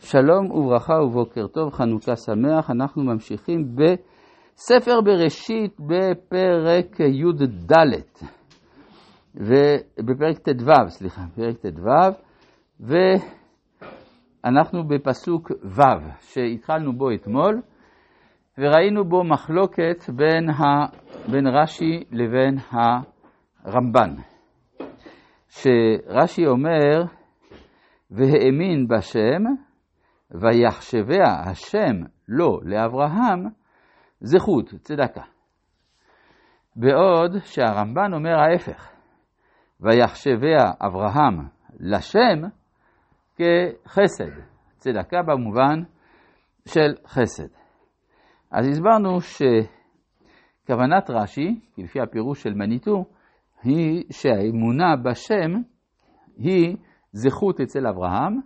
[0.00, 2.70] שלום וברכה ובוקר טוב, חנוכה שמח.
[2.70, 7.72] אנחנו ממשיכים בספר בראשית בפרק י"ד,
[9.34, 11.90] ובפרק ט"ו, סליחה, פרק ט"ו,
[14.44, 15.82] ואנחנו בפסוק ו',
[16.20, 17.62] שהתחלנו בו אתמול,
[18.58, 20.86] וראינו בו מחלוקת בין, ה,
[21.30, 24.14] בין רש"י לבין הרמב"ן.
[25.48, 27.02] שרש"י אומר,
[28.12, 29.42] והאמין בשם,
[30.30, 31.96] ויחשביה השם
[32.28, 33.46] לו לאברהם,
[34.20, 35.22] זכות, צדקה.
[36.76, 38.90] בעוד שהרמב"ן אומר ההפך,
[39.80, 41.48] ויחשביה אברהם
[41.80, 42.48] לשם
[43.36, 44.32] כחסד,
[44.76, 45.82] צדקה במובן
[46.68, 47.48] של חסד.
[48.50, 53.04] אז הסברנו שכוונת רש"י, לפי הפירוש של מניטו,
[53.62, 55.62] היא שהאמונה בשם
[56.36, 56.76] היא
[57.12, 58.40] זכות אצל אברהם,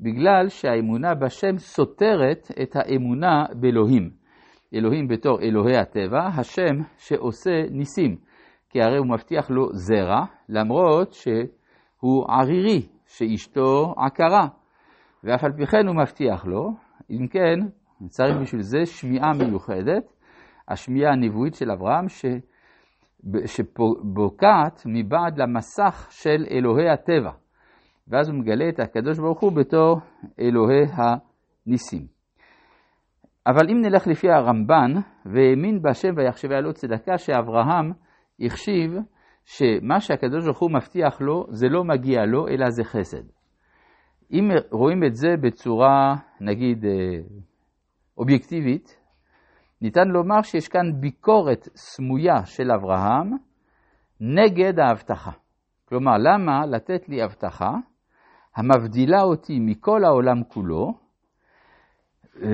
[0.00, 4.10] בגלל שהאמונה בשם סותרת את האמונה באלוהים.
[4.74, 8.16] אלוהים בתור אלוהי הטבע, השם שעושה ניסים,
[8.70, 14.48] כי הרי הוא מבטיח לו זרע, למרות שהוא ערירי, שאשתו עקרה,
[15.24, 16.70] ואף על פי כן הוא מבטיח לו,
[17.10, 17.58] אם כן,
[18.08, 20.12] צריך בשביל זה שמיעה מיוחדת,
[20.68, 22.24] השמיעה הנבואית של אברהם, ש...
[23.46, 27.30] שבוקעת מבעד למסך של אלוהי הטבע.
[28.08, 30.00] ואז הוא מגלה את הקדוש ברוך הוא בתור
[30.40, 32.06] אלוהי הניסים.
[33.46, 34.92] אבל אם נלך לפי הרמב"ן,
[35.24, 37.92] והאמין בהשם ויחשביה לו צדקה, שאברהם
[38.40, 38.92] החשיב
[39.44, 43.22] שמה שהקדוש ברוך הוא מבטיח לו, זה לא מגיע לו, אלא זה חסד.
[44.32, 46.90] אם רואים את זה בצורה, נגיד, אה,
[48.18, 48.96] אובייקטיבית,
[49.82, 53.30] ניתן לומר שיש כאן ביקורת סמויה של אברהם
[54.20, 55.30] נגד ההבטחה.
[55.84, 57.70] כלומר, למה לתת לי הבטחה
[58.56, 60.92] המבדילה אותי מכל העולם כולו,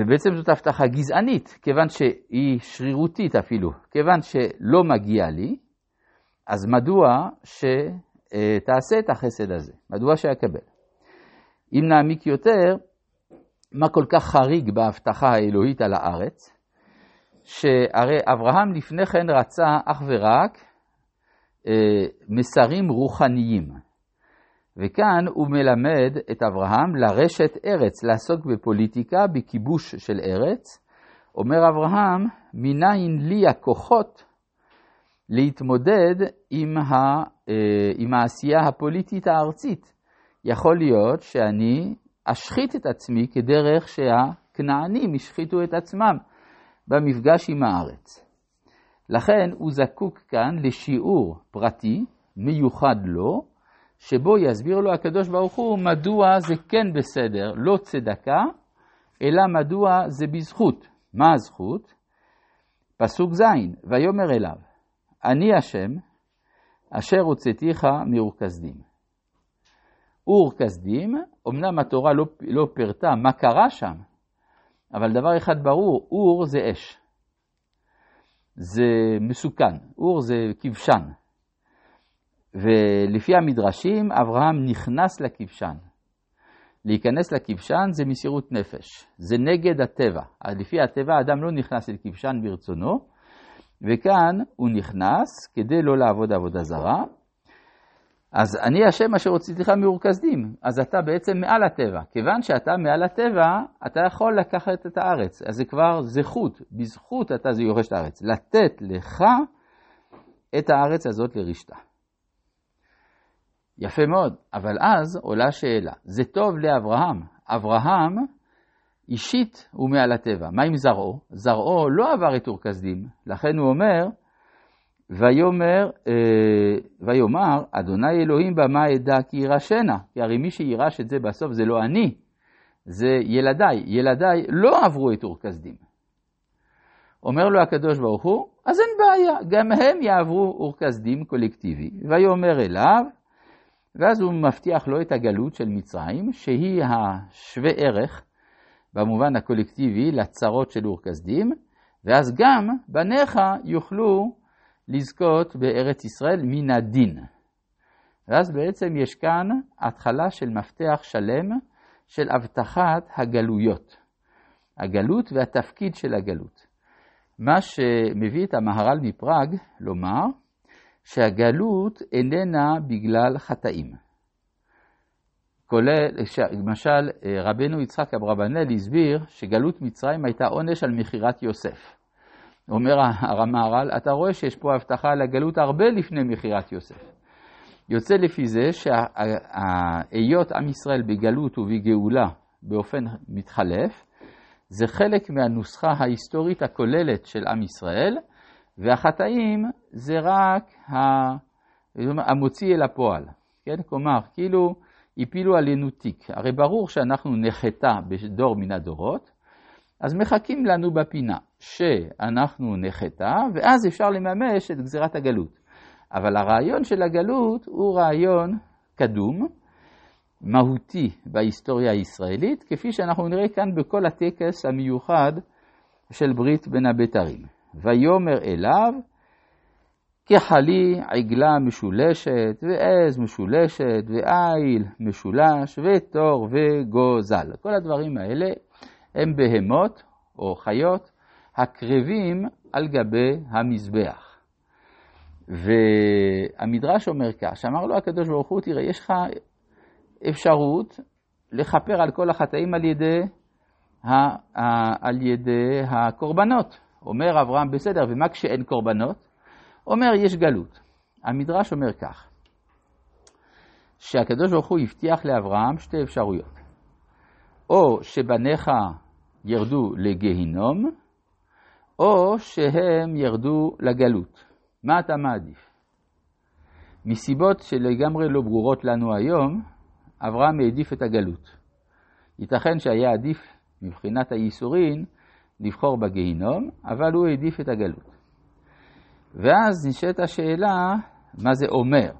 [0.07, 5.57] בעצם זאת הבטחה גזענית, כיוון שהיא שרירותית אפילו, כיוון שלא מגיע לי,
[6.47, 9.73] אז מדוע שתעשה את החסד הזה?
[9.89, 10.59] מדוע שאקבל?
[11.73, 12.75] אם נעמיק יותר,
[13.71, 16.57] מה כל כך חריג בהבטחה האלוהית על הארץ?
[17.43, 20.57] שהרי אברהם לפני כן רצה אך ורק
[21.67, 23.90] אה, מסרים רוחניים.
[24.77, 30.79] וכאן הוא מלמד את אברהם לרשת ארץ, לעסוק בפוליטיקה, בכיבוש של ארץ.
[31.35, 34.23] אומר אברהם, מניין לי הכוחות
[35.29, 36.15] להתמודד
[36.49, 39.93] עם, ה, אה, עם העשייה הפוליטית הארצית.
[40.45, 41.95] יכול להיות שאני
[42.25, 46.17] אשחית את עצמי כדרך שהכנענים השחיתו את עצמם.
[46.87, 48.25] במפגש עם הארץ.
[49.09, 52.05] לכן הוא זקוק כאן לשיעור פרטי,
[52.37, 53.50] מיוחד לו,
[54.01, 58.43] שבו יסביר לו הקדוש ברוך הוא מדוע זה כן בסדר, לא צדקה,
[59.21, 60.87] אלא מדוע זה בזכות.
[61.13, 61.93] מה הזכות?
[62.97, 63.41] פסוק ז',
[63.83, 64.55] ויאמר אליו,
[65.25, 65.91] אני השם,
[66.89, 68.75] אשר הוצאתיך מאור כסדים.
[70.27, 71.15] אור כסדים,
[71.47, 73.95] אמנם התורה לא, לא פירטה מה קרה שם,
[74.93, 76.97] אבל דבר אחד ברור, אור זה אש.
[78.55, 81.20] זה מסוכן, אור זה כבשן.
[82.55, 85.75] ולפי המדרשים, אברהם נכנס לכבשן.
[86.85, 90.21] להיכנס לכבשן זה מסירות נפש, זה נגד הטבע.
[90.59, 92.99] לפי הטבע האדם לא נכנס אל כבשן ברצונו,
[93.81, 97.03] וכאן הוא נכנס כדי לא לעבוד עבודה זרה,
[98.33, 102.01] אז אני השם אשר הוצאתיך מאור כסדים, אז אתה בעצם מעל הטבע.
[102.11, 105.41] כיוון שאתה מעל הטבע, אתה יכול לקחת את הארץ.
[105.41, 108.21] אז זה כבר זכות, בזכות אתה זה יורש את הארץ.
[108.21, 109.23] לתת לך
[110.57, 111.75] את הארץ הזאת לרשתה.
[113.81, 117.21] יפה מאוד, אבל אז עולה שאלה, זה טוב לאברהם.
[117.47, 118.15] אברהם
[119.09, 120.49] אישית הוא מעל הטבע.
[120.51, 121.19] מה עם זרעו?
[121.29, 124.07] זרעו לא עבר את אור כסדים, לכן הוא אומר,
[125.09, 129.97] ויאמר, אה, ויאמר, אדוני אלוהים במה אדע כי יירשנה.
[130.13, 132.15] כי הרי מי שיירש את זה בסוף זה לא אני,
[132.85, 133.83] זה ילדיי.
[133.85, 135.75] ילדיי לא עברו את אור כסדים.
[137.23, 141.91] אומר לו הקדוש ברוך הוא, אז אין בעיה, גם הם יעברו אור כסדים קולקטיבי.
[142.09, 143.05] ויאמר אליו,
[143.95, 148.25] ואז הוא מבטיח לו את הגלות של מצרים, שהיא השווה ערך
[148.93, 151.51] במובן הקולקטיבי לצרות של אור כסדים,
[152.05, 154.35] ואז גם בניך יוכלו
[154.87, 157.17] לזכות בארץ ישראל מן הדין.
[158.27, 159.47] ואז בעצם יש כאן
[159.79, 161.49] התחלה של מפתח שלם
[162.07, 163.97] של הבטחת הגלויות.
[164.77, 166.67] הגלות והתפקיד של הגלות.
[167.39, 170.25] מה שמביא את המהר"ל מפראג לומר
[171.03, 173.91] שהגלות איננה בגלל חטאים.
[175.67, 176.07] כולל,
[176.51, 177.09] למשל,
[177.43, 181.95] רבנו יצחק אברבנאל הסביר שגלות מצרים הייתה עונש על מכירת יוסף.
[182.69, 187.03] אומר הרמהר"ל, אתה רואה שיש פה הבטחה על הגלות הרבה לפני מכירת יוסף.
[187.89, 192.27] יוצא לפי זה שהיות עם ישראל בגלות ובגאולה
[192.63, 194.05] באופן מתחלף,
[194.69, 198.17] זה חלק מהנוסחה ההיסטורית הכוללת של עם ישראל,
[198.77, 200.71] והחטאים זה רק
[202.17, 203.25] המוציא אל הפועל.
[203.65, 203.81] כן?
[203.89, 204.75] כלומר, כאילו
[205.17, 206.29] הפילו עלינו תיק.
[206.29, 209.31] הרי ברור שאנחנו נחתה בדור מן הדורות,
[209.99, 215.59] אז מחכים לנו בפינה שאנחנו נחתה, ואז אפשר לממש את גזירת הגלות.
[216.13, 218.57] אבל הרעיון של הגלות הוא רעיון
[218.95, 219.47] קדום,
[220.41, 225.31] מהותי בהיסטוריה הישראלית, כפי שאנחנו נראה כאן בכל הטקס המיוחד
[226.11, 227.41] של ברית בין הבתרים.
[227.75, 228.93] ויאמר אליו,
[230.25, 237.55] כחלי עגלה משולשת, ועז משולשת, ועיל משולש, ותור וגוזל.
[237.61, 238.49] כל הדברים האלה
[239.15, 240.03] הם בהמות
[240.39, 241.11] או חיות
[241.55, 244.37] הקרבים על גבי המזבח.
[245.47, 249.13] והמדרש אומר כך, שאמר לו הקדוש ברוך הוא, תראה, יש לך
[250.29, 250.99] אפשרות
[251.51, 253.21] לכפר על כל החטאים על ידי,
[255.01, 256.79] על ידי הקורבנות.
[257.05, 259.30] אומר אברהם, בסדר, ומה כשאין קורבנות?
[259.87, 260.79] אומר, יש גלות.
[261.23, 262.29] המדרש אומר כך,
[263.99, 266.59] שהקדוש ברוך הוא הבטיח לאברהם שתי אפשרויות.
[267.69, 268.71] או שבניך
[269.45, 270.91] ירדו לגיהינום,
[271.99, 274.45] או שהם ירדו לגלות.
[274.83, 275.69] מה אתה מעדיף?
[277.05, 279.61] מסיבות שלגמרי לא ברורות לנו היום,
[280.21, 281.57] אברהם העדיף את הגלות.
[282.39, 283.37] ייתכן שהיה עדיף
[283.81, 285.05] מבחינת הייסורין
[285.59, 288.20] לבחור בגיהינום, אבל הוא העדיף את הגלות.
[289.35, 290.95] ואז נשאלת השאלה,
[291.37, 292.11] מה זה אומר?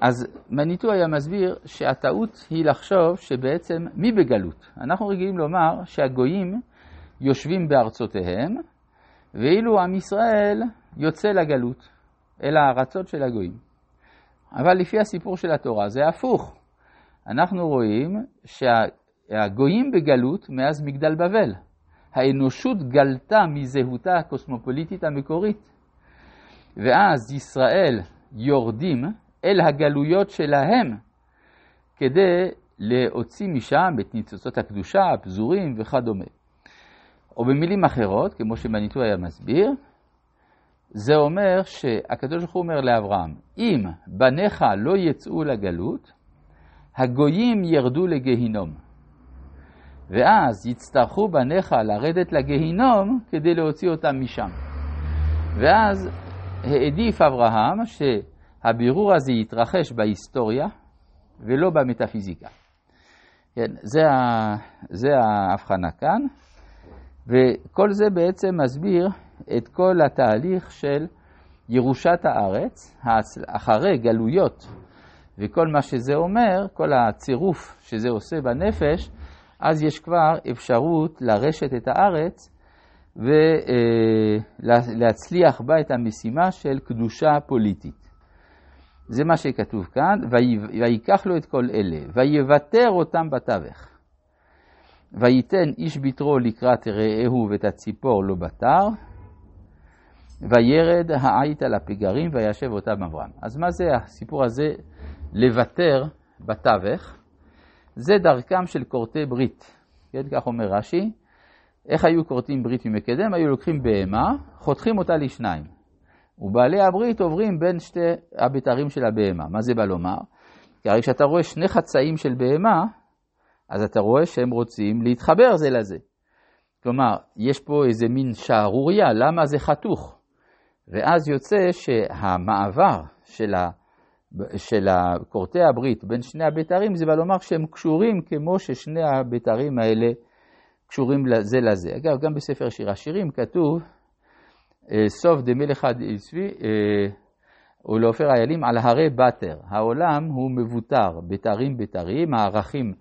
[0.00, 4.70] אז מניטו היה מסביר שהטעות היא לחשוב שבעצם מי בגלות?
[4.80, 6.60] אנחנו רגילים לומר שהגויים
[7.20, 8.54] יושבים בארצותיהם,
[9.34, 10.62] ואילו עם ישראל
[10.96, 11.88] יוצא לגלות,
[12.42, 13.56] אל הארצות של הגויים.
[14.52, 16.56] אבל לפי הסיפור של התורה זה הפוך.
[17.26, 21.54] אנחנו רואים שהגויים בגלות מאז מגדל בבל.
[22.14, 25.70] האנושות גלתה מזהותה הקוסמופוליטית המקורית.
[26.76, 28.00] ואז ישראל
[28.32, 29.04] יורדים
[29.44, 30.96] אל הגלויות שלהם
[31.96, 36.24] כדי להוציא משם את ניצוצות הקדושה, הפזורים וכדומה.
[37.36, 39.70] או במילים אחרות, כמו שמניטו היה מסביר,
[40.90, 46.12] זה אומר שהקדוש ברוך הוא אומר לאברהם, אם בניך לא יצאו לגלות,
[46.96, 48.74] הגויים ירדו לגיהינום.
[50.10, 54.48] ואז יצטרכו בניך לרדת לגיהינום כדי להוציא אותם משם.
[55.58, 56.10] ואז
[56.64, 60.66] העדיף אברהם שהבירור הזה יתרחש בהיסטוריה
[61.40, 62.48] ולא במטאפיזיקה.
[63.54, 64.56] כן, זה, ה,
[64.90, 66.22] זה ההבחנה כאן,
[67.26, 69.08] וכל זה בעצם מסביר
[69.56, 71.06] את כל התהליך של
[71.68, 72.96] ירושת הארץ,
[73.46, 74.66] אחרי גלויות
[75.38, 79.10] וכל מה שזה אומר, כל הצירוף שזה עושה בנפש,
[79.60, 82.50] אז יש כבר אפשרות לרשת את הארץ
[84.62, 88.10] ולהצליח בה את המשימה של קדושה פוליטית.
[89.08, 90.20] זה מה שכתוב כאן,
[90.80, 93.88] ויקח לו את כל אלה, ויוותר אותם בתווך.
[95.12, 98.88] וייתן איש ביתרו לקראת רעהו ואת הציפור לא בתר,
[100.40, 103.30] וירד העית על הפגרים וישב אותם אברהם.
[103.42, 104.68] אז מה זה הסיפור הזה
[105.32, 106.04] לוותר
[106.40, 107.23] בתווך?
[107.96, 109.76] זה דרכם של כורתי ברית.
[110.12, 111.12] כן, כך אומר רש"י.
[111.88, 113.34] איך היו כורתים ברית ממקדם?
[113.34, 115.64] היו לוקחים בהמה, חותכים אותה לשניים.
[116.38, 118.00] ובעלי הברית עוברים בין שתי
[118.38, 119.48] הבתרים של הבהמה.
[119.48, 120.16] מה זה בא לומר?
[120.82, 122.84] כי הרי כשאתה רואה שני חצאים של בהמה,
[123.68, 125.96] אז אתה רואה שהם רוצים להתחבר זה לזה.
[126.82, 130.18] כלומר, יש פה איזה מין שערוריה, למה זה חתוך?
[130.88, 133.70] ואז יוצא שהמעבר של ה...
[134.56, 134.88] של
[135.28, 140.12] כורתי הברית בין שני הבתרים, זה בא לומר שהם קשורים כמו ששני הבתרים האלה
[140.86, 141.96] קשורים זה לזה.
[141.96, 143.82] אגב, גם בספר שיר השירים כתוב,
[144.92, 145.86] אה, סוף דמלך
[146.16, 147.06] צבי אה,
[147.94, 149.56] ולעופר איילים על הרי בתר.
[149.68, 152.92] העולם הוא מבוטר בתרים בתרים, הערכים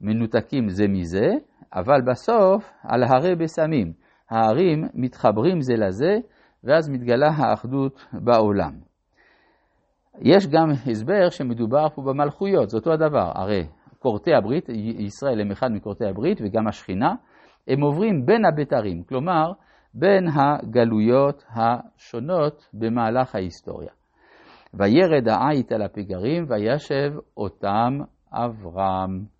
[0.00, 1.26] מנותקים זה מזה,
[1.74, 3.92] אבל בסוף על הרי בסמים.
[4.30, 6.16] הערים מתחברים זה לזה,
[6.64, 8.87] ואז מתגלה האחדות בעולם.
[10.22, 13.66] יש גם הסבר שמדובר פה במלכויות, זה אותו הדבר, הרי
[13.98, 17.14] כורתי הברית, ישראל הם אחד מכורתי הברית וגם השכינה,
[17.68, 19.52] הם עוברים בין הבתרים, כלומר
[19.94, 23.90] בין הגלויות השונות במהלך ההיסטוריה.
[24.74, 27.98] וירד העית על הפגרים וישב אותם
[28.32, 29.37] אברהם.